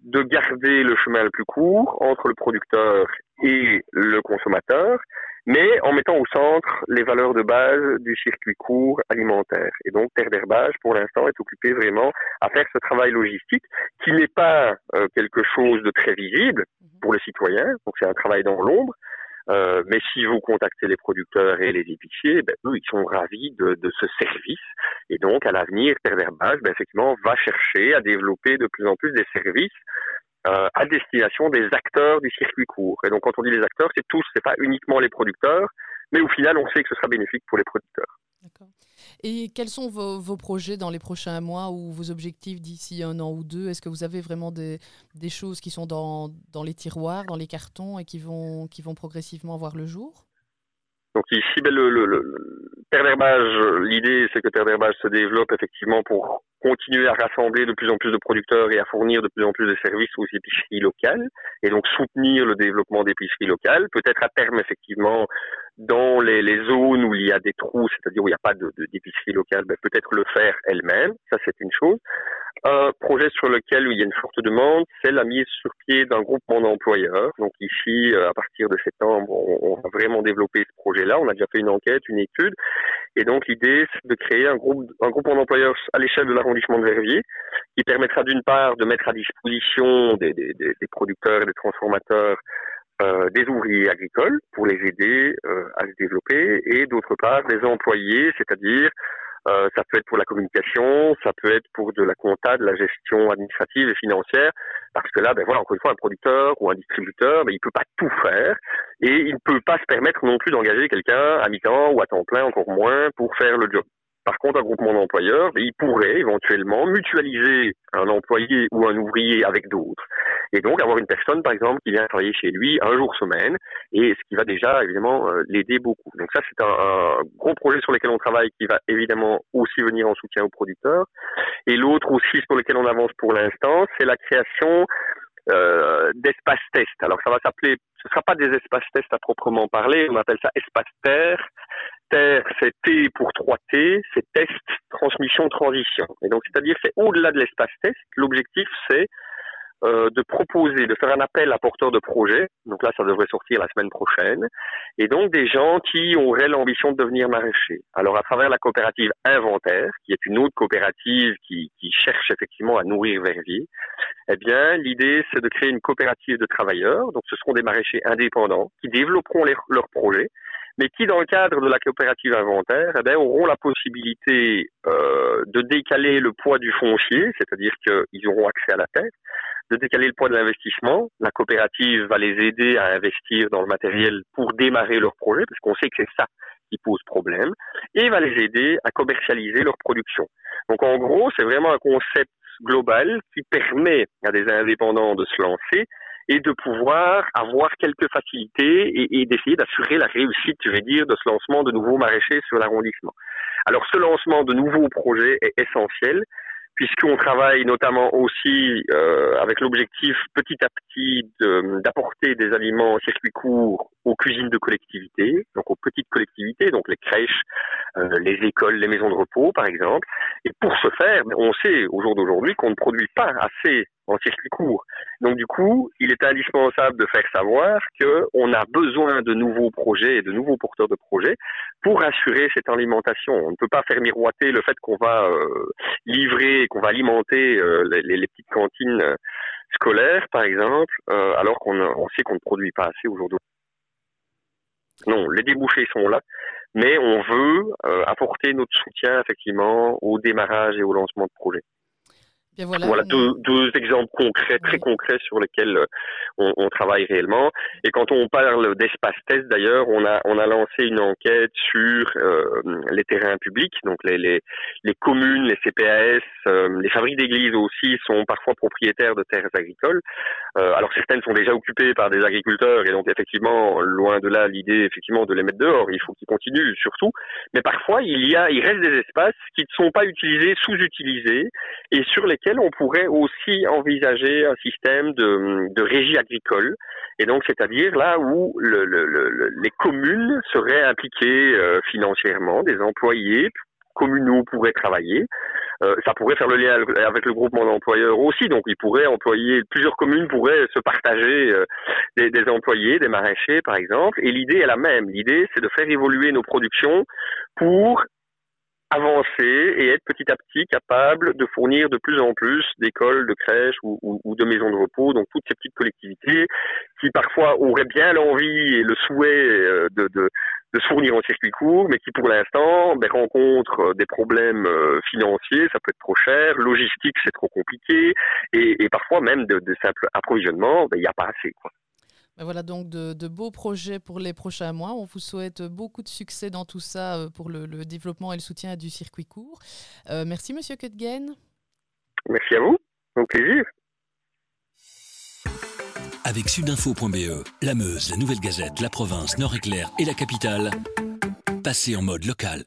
de 0.04 0.22
garder 0.22 0.84
le 0.84 0.94
chemin 1.04 1.24
le 1.24 1.30
plus 1.30 1.44
court 1.44 2.00
entre 2.00 2.28
le 2.28 2.34
producteur 2.34 3.06
et 3.42 3.82
le 3.92 4.22
consommateur, 4.22 4.98
mais 5.46 5.80
en 5.80 5.92
mettant 5.92 6.16
au 6.16 6.26
centre 6.32 6.84
les 6.88 7.02
valeurs 7.02 7.34
de 7.34 7.42
base 7.42 8.00
du 8.00 8.14
circuit 8.16 8.54
court 8.54 9.00
alimentaire. 9.08 9.70
Et 9.84 9.90
donc 9.90 10.10
Terre 10.14 10.30
d'herbage, 10.30 10.74
pour 10.82 10.94
l'instant, 10.94 11.26
est 11.26 11.40
occupé 11.40 11.72
vraiment 11.72 12.12
à 12.40 12.48
faire 12.50 12.66
ce 12.72 12.78
travail 12.78 13.10
logistique 13.10 13.64
qui 14.04 14.12
n'est 14.12 14.28
pas 14.28 14.76
euh, 14.94 15.08
quelque 15.16 15.42
chose 15.54 15.82
de 15.82 15.90
très 15.90 16.14
visible 16.14 16.64
pour 17.00 17.12
les 17.12 17.20
citoyens, 17.20 17.72
donc 17.86 17.94
c'est 17.98 18.08
un 18.08 18.14
travail 18.14 18.42
dans 18.44 18.60
l'ombre, 18.60 18.94
euh, 19.50 19.82
mais 19.86 19.98
si 20.12 20.24
vous 20.26 20.40
contactez 20.40 20.86
les 20.86 20.96
producteurs 20.96 21.60
et 21.60 21.72
les 21.72 21.80
épiciers, 21.80 22.42
ben, 22.42 22.54
eux, 22.66 22.76
ils 22.76 22.88
sont 22.88 23.04
ravis 23.04 23.54
de, 23.58 23.90
ce 23.98 24.06
service. 24.20 24.58
Et 25.08 25.18
donc, 25.18 25.46
à 25.46 25.52
l'avenir, 25.52 25.96
Terre 26.02 26.16
d'herbage, 26.16 26.60
ben, 26.62 26.72
effectivement, 26.72 27.16
va 27.24 27.34
chercher 27.36 27.94
à 27.94 28.00
développer 28.00 28.58
de 28.58 28.68
plus 28.70 28.86
en 28.86 28.96
plus 28.96 29.12
des 29.12 29.24
services 29.32 29.72
euh, 30.46 30.68
à 30.74 30.86
destination 30.86 31.48
des 31.48 31.66
acteurs 31.72 32.20
du 32.20 32.30
circuit 32.30 32.66
court. 32.66 32.98
Et 33.06 33.10
donc, 33.10 33.22
quand 33.22 33.38
on 33.38 33.42
dit 33.42 33.50
les 33.50 33.62
acteurs, 33.62 33.88
c'est 33.96 34.06
tous, 34.08 34.22
c'est 34.34 34.44
pas 34.44 34.54
uniquement 34.58 35.00
les 35.00 35.08
producteurs, 35.08 35.68
mais 36.12 36.20
au 36.20 36.28
final, 36.28 36.58
on 36.58 36.68
sait 36.68 36.82
que 36.82 36.88
ce 36.90 36.94
sera 36.94 37.08
bénéfique 37.08 37.44
pour 37.48 37.58
les 37.58 37.64
producteurs. 37.64 38.18
D'accord. 38.42 38.68
Et 39.22 39.48
quels 39.54 39.68
sont 39.68 39.88
vos, 39.88 40.36
projets 40.36 40.76
dans 40.76 40.90
les 40.90 40.98
prochains 40.98 41.40
mois 41.40 41.70
ou 41.70 41.92
vos 41.92 42.10
objectifs 42.10 42.60
d'ici 42.60 43.02
un 43.02 43.18
an 43.20 43.32
ou 43.32 43.44
deux? 43.44 43.68
Est-ce 43.68 43.82
que 43.82 43.88
vous 43.88 44.04
avez 44.04 44.20
vraiment 44.20 44.52
des, 44.52 44.78
choses 45.28 45.60
qui 45.60 45.70
sont 45.70 45.86
dans, 45.86 46.30
les 46.64 46.74
tiroirs, 46.74 47.24
dans 47.24 47.36
les 47.36 47.46
cartons 47.46 47.98
et 47.98 48.04
qui 48.04 48.18
vont, 48.18 48.68
progressivement 48.94 49.56
voir 49.56 49.76
le 49.76 49.86
jour? 49.86 50.24
Donc 51.14 51.24
ici, 51.32 51.60
le 51.64 52.84
Terre 52.90 53.02
d'herbage, 53.02 53.82
l'idée 53.82 54.28
c'est 54.32 54.40
que 54.40 54.48
Terre 54.48 54.64
d'herbage 54.64 54.94
se 55.02 55.08
développe 55.08 55.50
effectivement 55.52 56.02
pour 56.04 56.44
continuer 56.60 57.06
à 57.06 57.14
rassembler 57.14 57.66
de 57.66 57.72
plus 57.72 57.90
en 57.90 57.96
plus 57.96 58.10
de 58.10 58.16
producteurs 58.16 58.72
et 58.72 58.78
à 58.78 58.84
fournir 58.86 59.20
de 59.20 59.28
plus 59.28 59.44
en 59.44 59.52
plus 59.52 59.66
de 59.66 59.76
services 59.84 60.10
aux 60.16 60.26
épiceries 60.32 60.80
locales 60.80 61.28
et 61.62 61.70
donc 61.70 61.86
soutenir 61.96 62.46
le 62.46 62.54
développement 62.54 63.04
d'épiceries 63.04 63.46
locales. 63.46 63.88
Peut-être 63.92 64.22
à 64.22 64.28
terme 64.28 64.58
effectivement 64.58 65.26
dans 65.78 66.20
les, 66.20 66.42
les, 66.42 66.58
zones 66.66 67.04
où 67.04 67.14
il 67.14 67.28
y 67.28 67.32
a 67.32 67.38
des 67.38 67.52
trous, 67.52 67.88
c'est-à-dire 67.88 68.22
où 68.22 68.28
il 68.28 68.32
n'y 68.32 68.34
a 68.34 68.38
pas 68.42 68.54
d'épicerie 68.54 69.32
locale, 69.32 69.64
ben 69.64 69.76
peut-être 69.80 70.08
le 70.12 70.24
faire 70.34 70.56
elle-même, 70.64 71.14
ça 71.30 71.38
c'est 71.44 71.54
une 71.60 71.70
chose. 71.72 71.98
Un 72.64 72.90
projet 73.00 73.28
sur 73.30 73.48
lequel 73.48 73.86
il 73.88 73.98
y 73.98 74.02
a 74.02 74.04
une 74.04 74.20
forte 74.20 74.42
demande, 74.42 74.84
c'est 75.02 75.12
la 75.12 75.22
mise 75.22 75.46
sur 75.60 75.70
pied 75.86 76.06
d'un 76.06 76.22
groupement 76.22 76.60
d'employeurs. 76.60 77.30
Donc 77.38 77.52
ici, 77.60 78.12
euh, 78.12 78.28
à 78.28 78.34
partir 78.34 78.68
de 78.68 78.76
septembre, 78.82 79.30
on, 79.30 79.74
on 79.74 79.74
va 79.76 79.88
vraiment 79.92 80.22
développer 80.22 80.64
ce 80.68 80.74
projet-là. 80.76 81.20
On 81.20 81.28
a 81.28 81.34
déjà 81.34 81.46
fait 81.52 81.60
une 81.60 81.68
enquête, 81.68 82.02
une 82.08 82.18
étude, 82.18 82.54
et 83.14 83.24
donc 83.24 83.46
l'idée, 83.46 83.86
c'est 83.92 84.08
de 84.08 84.14
créer 84.16 84.48
un 84.48 84.56
groupe, 84.56 84.90
un 85.00 85.10
groupement 85.10 85.36
d'employeurs 85.36 85.74
à 85.92 85.98
l'échelle 85.98 86.26
de 86.26 86.32
l'arrondissement 86.32 86.78
de 86.78 86.84
Verviers, 86.84 87.22
qui 87.76 87.84
permettra 87.84 88.24
d'une 88.24 88.42
part 88.42 88.76
de 88.76 88.84
mettre 88.84 89.08
à 89.08 89.12
disposition 89.12 90.14
des, 90.14 90.32
des, 90.32 90.52
des 90.54 90.86
producteurs 90.90 91.42
et 91.42 91.46
des 91.46 91.54
transformateurs 91.54 92.38
euh, 93.00 93.30
des 93.30 93.44
ouvriers 93.48 93.88
agricoles 93.88 94.40
pour 94.52 94.66
les 94.66 94.74
aider 94.74 95.34
euh, 95.46 95.68
à 95.76 95.86
se 95.86 95.92
développer 95.98 96.60
et 96.66 96.86
d'autre 96.86 97.14
part 97.16 97.44
des 97.44 97.64
employés, 97.64 98.32
c'est-à-dire 98.36 98.90
euh, 99.48 99.68
ça 99.76 99.82
peut 99.88 99.98
être 99.98 100.06
pour 100.06 100.18
la 100.18 100.24
communication, 100.24 101.14
ça 101.22 101.30
peut 101.40 101.52
être 101.52 101.66
pour 101.72 101.92
de 101.92 102.02
la 102.02 102.14
compta, 102.14 102.56
de 102.56 102.64
la 102.64 102.74
gestion 102.74 103.30
administrative 103.30 103.88
et 103.88 103.94
financière, 103.94 104.50
parce 104.92 105.08
que 105.10 105.20
là, 105.20 105.32
ben 105.32 105.44
voilà, 105.44 105.60
encore 105.60 105.74
une 105.74 105.80
fois, 105.80 105.92
un 105.92 105.94
producteur 105.94 106.60
ou 106.60 106.70
un 106.70 106.74
distributeur, 106.74 107.44
ben, 107.44 107.52
il 107.52 107.60
peut 107.60 107.70
pas 107.72 107.84
tout 107.96 108.10
faire 108.22 108.56
et 109.00 109.12
il 109.12 109.34
ne 109.34 109.38
peut 109.44 109.60
pas 109.64 109.78
se 109.78 109.84
permettre 109.86 110.24
non 110.24 110.36
plus 110.38 110.50
d'engager 110.50 110.88
quelqu'un 110.88 111.38
à 111.38 111.48
mi-temps 111.48 111.92
ou 111.92 112.02
à 112.02 112.06
temps 112.06 112.24
plein, 112.26 112.44
encore 112.44 112.68
moins, 112.68 113.08
pour 113.16 113.34
faire 113.36 113.56
le 113.56 113.68
job. 113.72 113.84
Par 114.24 114.36
contre, 114.36 114.58
un 114.58 114.62
groupement 114.62 114.92
d'employeurs, 114.92 115.52
il 115.56 115.72
pourrait 115.78 116.18
éventuellement 116.18 116.84
mutualiser 116.86 117.72
un 117.94 118.08
employé 118.08 118.66
ou 118.72 118.86
un 118.86 118.94
ouvrier 118.96 119.42
avec 119.44 119.68
d'autres. 119.68 120.04
Et 120.52 120.60
donc 120.60 120.80
avoir 120.80 120.98
une 120.98 121.06
personne, 121.06 121.42
par 121.42 121.52
exemple, 121.52 121.80
qui 121.84 121.92
vient 121.92 122.06
travailler 122.06 122.32
chez 122.32 122.50
lui 122.50 122.78
un 122.82 122.96
jour 122.96 123.14
semaine, 123.16 123.56
et 123.92 124.14
ce 124.14 124.28
qui 124.28 124.34
va 124.34 124.44
déjà 124.44 124.82
évidemment 124.82 125.28
euh, 125.28 125.42
l'aider 125.48 125.78
beaucoup. 125.78 126.10
Donc 126.18 126.28
ça, 126.32 126.40
c'est 126.48 126.64
un, 126.64 127.18
gros 127.36 127.54
projet 127.54 127.80
sur 127.80 127.92
lequel 127.92 128.10
on 128.10 128.18
travaille, 128.18 128.50
qui 128.58 128.66
va 128.66 128.78
évidemment 128.88 129.40
aussi 129.52 129.80
venir 129.82 130.08
en 130.08 130.14
soutien 130.14 130.44
aux 130.44 130.48
producteurs. 130.48 131.04
Et 131.66 131.76
l'autre 131.76 132.10
aussi 132.10 132.42
sur 132.46 132.56
lequel 132.56 132.76
on 132.76 132.86
avance 132.86 133.10
pour 133.18 133.32
l'instant, 133.32 133.86
c'est 133.98 134.06
la 134.06 134.16
création 134.16 134.86
euh, 135.50 136.10
d'espaces 136.14 136.58
tests. 136.72 137.02
Alors 137.02 137.18
ça 137.24 137.30
va 137.30 137.38
s'appeler, 137.42 137.76
ce 138.02 138.08
ne 138.08 138.10
sera 138.10 138.22
pas 138.22 138.34
des 138.34 138.54
espaces 138.54 138.84
tests 138.92 139.12
à 139.12 139.18
proprement 139.18 139.66
parler, 139.66 140.06
on 140.10 140.16
appelle 140.16 140.36
ça 140.42 140.50
espace 140.54 140.90
terre. 141.02 141.42
Terre, 142.10 142.42
c'est 142.60 142.72
T 142.84 143.08
pour 143.14 143.30
3T, 143.30 144.02
c'est 144.14 144.24
test, 144.34 144.50
transmission, 144.90 145.48
transition. 145.48 146.06
Et 146.22 146.28
donc 146.28 146.42
c'est-à-dire 146.46 146.76
c'est 146.82 146.92
au-delà 146.96 147.32
de 147.32 147.38
l'espace 147.38 147.70
test. 147.82 147.96
L'objectif 148.16 148.68
c'est 148.90 149.06
euh, 149.84 150.10
de 150.10 150.22
proposer, 150.22 150.86
de 150.86 150.94
faire 150.98 151.14
un 151.14 151.20
appel 151.20 151.52
à 151.52 151.58
porteurs 151.58 151.92
de 151.92 152.00
projets. 152.00 152.48
Donc 152.66 152.82
là, 152.82 152.90
ça 152.96 153.04
devrait 153.04 153.26
sortir 153.30 153.60
la 153.60 153.68
semaine 153.68 153.90
prochaine. 153.90 154.46
Et 154.98 155.06
donc 155.06 155.32
des 155.32 155.46
gens 155.46 155.78
qui 155.80 156.16
auraient 156.16 156.48
l'ambition 156.48 156.90
de 156.92 156.96
devenir 156.96 157.28
maraîchers. 157.28 157.82
Alors 157.94 158.16
à 158.16 158.22
travers 158.22 158.48
la 158.48 158.58
coopérative 158.58 159.10
Inventaire, 159.24 159.90
qui 160.04 160.12
est 160.12 160.26
une 160.26 160.38
autre 160.38 160.54
coopérative 160.54 161.34
qui, 161.46 161.70
cherche 161.90 162.30
effectivement 162.30 162.78
à 162.78 162.84
nourrir 162.84 163.22
Verviers, 163.22 163.66
eh 164.28 164.36
bien 164.36 164.76
l'idée 164.76 165.24
c'est 165.32 165.40
de 165.40 165.48
créer 165.48 165.70
une 165.70 165.80
coopérative 165.80 166.38
de 166.38 166.46
travailleurs. 166.46 167.12
Donc 167.12 167.22
ce 167.28 167.36
seront 167.36 167.52
des 167.52 167.62
maraîchers 167.62 168.00
indépendants 168.04 168.70
qui 168.80 168.88
développeront 168.88 169.44
leurs 169.68 169.88
projets 169.90 170.28
mais 170.78 170.88
qui, 170.90 171.06
dans 171.06 171.18
le 171.18 171.26
cadre 171.26 171.60
de 171.60 171.68
la 171.68 171.78
coopérative 171.80 172.34
inventaire, 172.34 172.92
eh 172.96 173.02
bien, 173.02 173.18
auront 173.18 173.46
la 173.46 173.56
possibilité 173.56 174.68
euh, 174.86 175.42
de 175.48 175.62
décaler 175.62 176.20
le 176.20 176.32
poids 176.32 176.58
du 176.58 176.70
foncier, 176.78 177.32
c'est-à-dire 177.36 177.72
qu'ils 177.84 178.28
auront 178.28 178.46
accès 178.46 178.72
à 178.72 178.76
la 178.76 178.86
terre, 178.94 179.10
de 179.70 179.76
décaler 179.76 180.06
le 180.06 180.12
poids 180.12 180.28
de 180.28 180.34
l'investissement. 180.34 181.08
La 181.20 181.30
coopérative 181.30 182.04
va 182.04 182.18
les 182.18 182.36
aider 182.46 182.76
à 182.76 182.94
investir 182.94 183.48
dans 183.50 183.60
le 183.60 183.66
matériel 183.66 184.22
pour 184.34 184.52
démarrer 184.54 184.98
leur 184.98 185.14
projet, 185.16 185.44
parce 185.48 185.58
qu'on 185.60 185.74
sait 185.74 185.88
que 185.88 185.96
c'est 185.98 186.12
ça 186.16 186.26
qui 186.70 186.78
pose 186.84 187.00
problème, 187.06 187.52
et 187.94 188.08
va 188.10 188.20
les 188.20 188.42
aider 188.42 188.78
à 188.84 188.90
commercialiser 188.90 189.62
leur 189.62 189.76
production. 189.78 190.26
Donc 190.68 190.82
en 190.82 190.98
gros, 190.98 191.30
c'est 191.36 191.44
vraiment 191.44 191.72
un 191.72 191.78
concept 191.78 192.30
global 192.62 193.20
qui 193.34 193.42
permet 193.50 194.06
à 194.26 194.32
des 194.32 194.50
indépendants 194.50 195.14
de 195.14 195.24
se 195.24 195.40
lancer 195.40 195.86
et 196.28 196.40
de 196.40 196.52
pouvoir 196.52 197.24
avoir 197.34 197.70
quelques 197.78 198.10
facilités 198.12 198.92
et, 199.10 199.26
d'essayer 199.26 199.56
d'assurer 199.56 199.96
la 199.96 200.06
réussite, 200.06 200.58
je 200.62 200.70
vais 200.70 200.82
dire, 200.82 201.06
de 201.06 201.16
ce 201.16 201.28
lancement 201.28 201.62
de 201.62 201.72
nouveaux 201.72 201.96
maraîchers 201.96 202.40
sur 202.48 202.58
l'arrondissement. 202.58 203.14
Alors 203.66 203.84
ce 203.92 203.98
lancement 203.98 204.44
de 204.44 204.52
nouveaux 204.52 204.88
projets 204.90 205.38
est 205.40 205.54
essentiel 205.58 206.22
puisqu'on 206.78 207.16
travaille 207.16 207.64
notamment 207.64 208.14
aussi 208.14 208.84
euh, 208.92 209.34
avec 209.40 209.60
l'objectif 209.60 210.16
petit 210.32 210.56
à 210.62 210.68
petit 210.68 211.28
d'apporter 211.84 212.36
des 212.36 212.52
aliments 212.52 212.94
en 212.94 212.98
circuit 213.00 213.32
court 213.32 213.90
aux 214.04 214.14
cuisines 214.14 214.48
de 214.48 214.58
collectivités, 214.58 215.44
donc 215.56 215.68
aux 215.68 215.76
petites 215.82 216.08
collectivités, 216.08 216.70
donc 216.70 216.86
les 216.88 216.96
crèches, 216.96 217.42
euh, 217.96 218.08
les 218.20 218.38
écoles, 218.46 218.76
les 218.76 218.86
maisons 218.86 219.08
de 219.08 219.14
repos 219.14 219.50
par 219.52 219.66
exemple. 219.66 220.06
Et 220.44 220.50
pour 220.60 220.72
ce 220.80 220.88
faire, 220.96 221.24
on 221.36 221.52
sait 221.64 221.86
au 221.90 222.00
jour 222.00 222.14
d'aujourd'hui 222.14 222.54
qu'on 222.54 222.70
ne 222.70 222.76
produit 222.76 223.08
pas 223.12 223.32
assez 223.40 223.84
en 224.06 224.16
circuit 224.18 224.48
court. 224.48 224.84
Donc 225.28 225.36
du 225.36 225.46
coup, 225.46 225.90
il 226.00 226.10
est 226.10 226.24
indispensable 226.24 226.96
de 226.96 227.06
faire 227.12 227.24
savoir 227.34 227.78
qu'on 228.00 228.52
a 228.54 228.64
besoin 228.64 229.20
de 229.20 229.34
nouveaux 229.34 229.70
projets 229.70 230.16
et 230.16 230.22
de 230.22 230.32
nouveaux 230.32 230.56
porteurs 230.56 230.88
de 230.88 230.94
projets 230.94 231.36
pour 231.82 232.02
assurer 232.02 232.48
cette 232.54 232.70
alimentation. 232.70 233.34
On 233.34 233.50
ne 233.50 233.56
peut 233.56 233.68
pas 233.68 233.82
faire 233.86 234.00
miroiter 234.00 234.50
le 234.50 234.62
fait 234.62 234.74
qu'on 234.80 234.96
va 234.96 235.28
euh, 235.28 235.66
livrer, 236.06 236.66
qu'on 236.70 236.80
va 236.80 236.88
alimenter 236.88 237.58
euh, 237.58 237.86
les, 237.92 238.16
les, 238.16 238.26
petites 238.26 238.48
cantines 238.50 239.02
euh, 239.02 239.16
scolaires, 239.74 240.24
par 240.32 240.44
exemple, 240.44 240.94
alors 241.08 241.58
qu'on 241.58 241.78
on 241.78 242.08
sait 242.16 242.22
qu'on 242.22 242.34
ne 242.34 242.38
produit 242.38 242.72
pas 242.72 242.84
assez 242.84 243.06
aujourd'hui. 243.06 243.38
Non, 245.06 245.28
les 245.28 245.42
débouchés 245.42 245.84
sont 245.92 246.08
là, 246.08 246.22
mais 246.74 246.96
on 246.96 247.20
veut 247.20 247.64
apporter 248.06 248.54
notre 248.54 248.74
soutien 248.78 249.20
effectivement 249.20 249.98
au 250.00 250.18
démarrage 250.18 250.76
et 250.78 250.82
au 250.82 250.94
lancement 250.94 251.24
de 251.24 251.34
projets 251.34 251.60
voilà, 252.64 253.02
deux, 253.04 253.32
deux, 253.38 253.70
exemples 253.74 254.10
concrets, 254.12 254.58
très 254.58 254.78
concrets 254.78 255.18
sur 255.22 255.38
lesquels 255.38 255.76
euh, 255.76 255.86
on, 256.38 256.52
on, 256.56 256.68
travaille 256.68 257.04
réellement. 257.04 257.50
Et 257.84 257.90
quand 257.90 258.10
on 258.10 258.28
parle 258.28 258.74
d'espace 258.76 259.14
test, 259.26 259.46
d'ailleurs, 259.48 259.88
on 259.88 260.04
a, 260.04 260.20
on 260.24 260.38
a 260.38 260.46
lancé 260.46 260.84
une 260.84 261.00
enquête 261.00 261.52
sur 261.54 262.10
euh, 262.16 262.44
les 262.90 263.04
terrains 263.04 263.36
publics, 263.38 263.74
donc 263.84 263.98
les, 264.04 264.18
les, 264.18 264.40
les 264.84 264.94
communes, 264.94 265.44
les 265.44 265.56
CPAS, 265.56 266.20
euh, 266.46 266.80
les 266.82 266.90
fabriques 266.90 267.18
d'églises 267.18 267.54
aussi 267.54 267.96
sont 268.06 268.24
parfois 268.26 268.54
propriétaires 268.54 269.14
de 269.14 269.24
terres 269.30 269.48
agricoles. 269.54 270.00
Euh, 270.56 270.72
alors 270.74 270.90
certaines 270.94 271.22
sont 271.22 271.34
déjà 271.34 271.54
occupées 271.54 271.94
par 271.94 272.10
des 272.10 272.24
agriculteurs 272.24 272.86
et 272.86 272.90
donc 272.90 273.06
effectivement, 273.08 273.80
loin 273.80 274.18
de 274.18 274.28
là 274.28 274.48
l'idée 274.48 274.84
effectivement 274.84 275.26
de 275.26 275.34
les 275.34 275.42
mettre 275.42 275.58
dehors, 275.58 275.90
il 275.90 276.00
faut 276.04 276.14
qu'ils 276.14 276.26
continuent 276.26 276.74
surtout. 276.74 277.12
Mais 277.54 277.62
parfois, 277.62 278.02
il 278.02 278.30
y 278.30 278.36
a, 278.36 278.50
il 278.50 278.64
reste 278.64 278.80
des 278.80 278.98
espaces 278.98 279.34
qui 279.54 279.62
ne 279.62 279.84
sont 279.84 279.90
pas 279.90 280.04
utilisés, 280.04 280.54
sous-utilisés 280.62 281.48
et 281.92 282.02
sur 282.12 282.26
lesquels 282.26 282.47
on 282.58 282.70
pourrait 282.70 283.06
aussi 283.06 283.66
envisager 283.66 284.46
un 284.46 284.54
système 284.56 285.12
de, 285.12 285.72
de 285.74 285.82
régie 285.82 286.16
agricole, 286.16 286.76
et 287.18 287.26
donc 287.26 287.42
c'est-à-dire 287.46 287.96
là 287.96 288.18
où 288.18 288.54
le, 288.58 288.84
le, 288.84 289.50
les 289.62 289.70
communes 289.78 290.40
seraient 290.52 290.84
impliquées 290.84 291.54
euh, 291.54 291.80
financièrement, 291.90 292.62
des 292.62 292.80
employés 292.80 293.50
communaux 293.94 294.44
pourraient 294.44 294.72
travailler. 294.72 295.26
Euh, 295.82 295.94
ça 296.04 296.12
pourrait 296.14 296.36
faire 296.36 296.48
le 296.48 296.56
lien 296.56 296.76
avec 297.06 297.24
le 297.24 297.32
groupement 297.32 297.64
d'employeurs 297.64 298.18
aussi, 298.18 298.48
donc 298.48 298.62
ils 298.66 298.76
pourraient 298.76 299.06
employer, 299.06 299.62
plusieurs 299.70 299.96
communes 299.96 300.26
pourraient 300.26 300.66
se 300.74 300.80
partager 300.80 301.52
euh, 301.52 301.64
des, 302.16 302.48
employés, 302.48 302.98
des 302.98 303.08
maraîchers 303.08 303.60
par 303.62 303.76
exemple, 303.76 304.18
et 304.22 304.32
l'idée 304.32 304.58
est 304.58 304.66
la 304.66 304.76
même. 304.76 305.08
L'idée 305.08 305.46
c'est 305.54 305.60
de 305.60 305.68
faire 305.76 305.88
évoluer 305.88 306.32
nos 306.32 306.42
productions 306.42 307.04
pour 307.56 308.04
avancer 308.90 309.74
et 309.78 309.88
être 309.90 310.04
petit 310.04 310.30
à 310.30 310.36
petit 310.36 310.64
capable 310.66 311.36
de 311.36 311.46
fournir 311.54 311.90
de 311.90 311.98
plus 311.98 312.20
en 312.20 312.32
plus 312.34 312.64
d'écoles, 312.78 313.26
de 313.26 313.34
crèches 313.34 313.76
ou, 313.82 314.34
de 314.36 314.44
maisons 314.44 314.70
de 314.70 314.76
repos, 314.76 315.12
donc 315.12 315.26
toutes 315.30 315.44
ces 315.48 315.54
petites 315.54 315.74
collectivités 315.74 316.46
qui 317.00 317.10
parfois 317.10 317.60
auraient 317.60 317.84
bien 317.84 318.12
l'envie 318.12 318.74
et 318.74 318.82
le 318.82 318.94
souhait 319.06 319.26
euh, 319.28 319.88
de, 319.96 320.08
de, 320.14 320.28
se 320.74 320.86
fournir 320.86 321.14
en 321.14 321.20
circuit 321.22 321.50
court, 321.50 321.88
mais 321.88 321.98
qui 321.98 322.12
pour 322.12 322.28
l'instant 322.28 322.94
ben, 322.96 323.10
rencontrent 323.10 323.94
des 323.94 324.06
problèmes 324.06 324.66
euh, 324.66 325.00
financiers, 325.10 325.66
ça 325.72 325.78
peut 325.82 325.90
être 325.90 325.98
trop 326.00 326.14
cher, 326.14 326.54
logistique 326.58 327.16
c'est 327.24 327.32
trop 327.32 327.48
compliqué, 327.48 328.14
et, 328.52 328.88
parfois 328.90 329.20
même 329.20 329.46
de, 329.46 329.58
de 329.60 329.74
simple 329.82 330.06
approvisionnement, 330.12 330.86
ben, 330.86 330.98
il 330.98 331.00
n'y 331.00 331.06
a 331.06 331.12
pas 331.16 331.30
assez. 331.34 331.52
Ben 332.38 332.44
voilà 332.44 332.62
donc 332.62 332.88
de, 332.88 333.14
de, 333.14 333.26
beaux 333.26 333.50
projets 333.50 333.98
pour 333.98 334.20
les 334.20 334.32
prochains 334.32 334.72
mois. 334.72 334.92
On 334.92 335.04
vous 335.04 335.18
souhaite 335.18 335.60
beaucoup 335.60 336.02
de 336.02 336.08
succès 336.08 336.50
dans 336.50 336.64
tout 336.64 336.78
ça 336.78 337.16
euh, 337.16 337.28
pour 337.28 337.50
le, 337.50 337.66
le 337.66 337.84
développement 337.84 338.32
et 338.32 338.36
le 338.36 338.40
soutien 338.40 338.76
du 338.76 338.90
circuit 338.90 339.24
court. 339.24 339.58
Euh, 340.08 340.24
merci 340.24 340.54
Monsieur 340.54 340.76
Kutgen. 340.76 341.34
Merci 342.28 342.54
à 342.54 342.60
vous, 342.60 342.76
au 343.16 343.26
plaisir. 343.26 343.64
Avec 346.24 346.48
sudinfo.be, 346.48 347.44
la 347.62 347.74
Meuse, 347.74 348.10
la 348.10 348.16
Nouvelle 348.16 348.40
Gazette, 348.40 348.80
la 348.80 348.90
province, 348.90 349.38
Nord-Éclair 349.38 349.90
et 349.98 350.04
la 350.04 350.14
capitale, 350.14 350.70
passez 351.64 351.96
en 351.96 352.02
mode 352.02 352.24
local. 352.24 352.64